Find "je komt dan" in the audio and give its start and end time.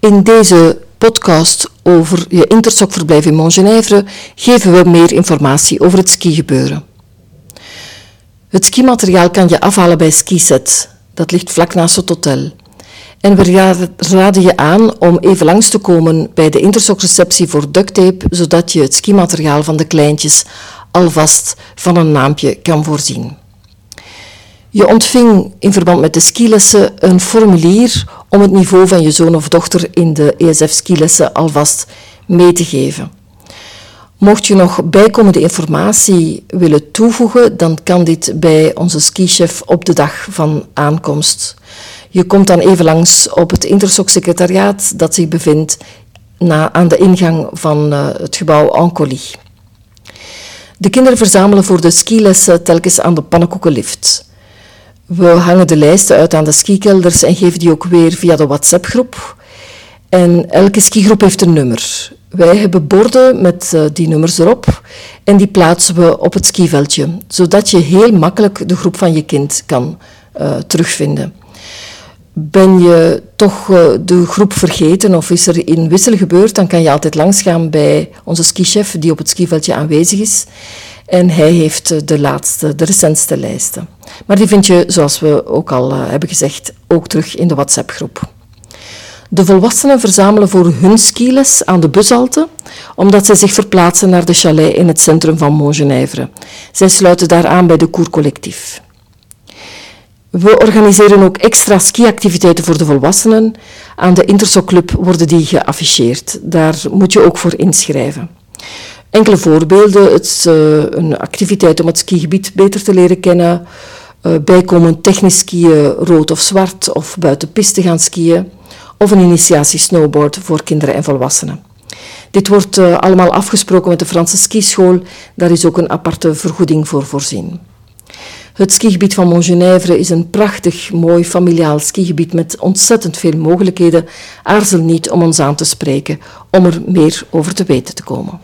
42.10-42.58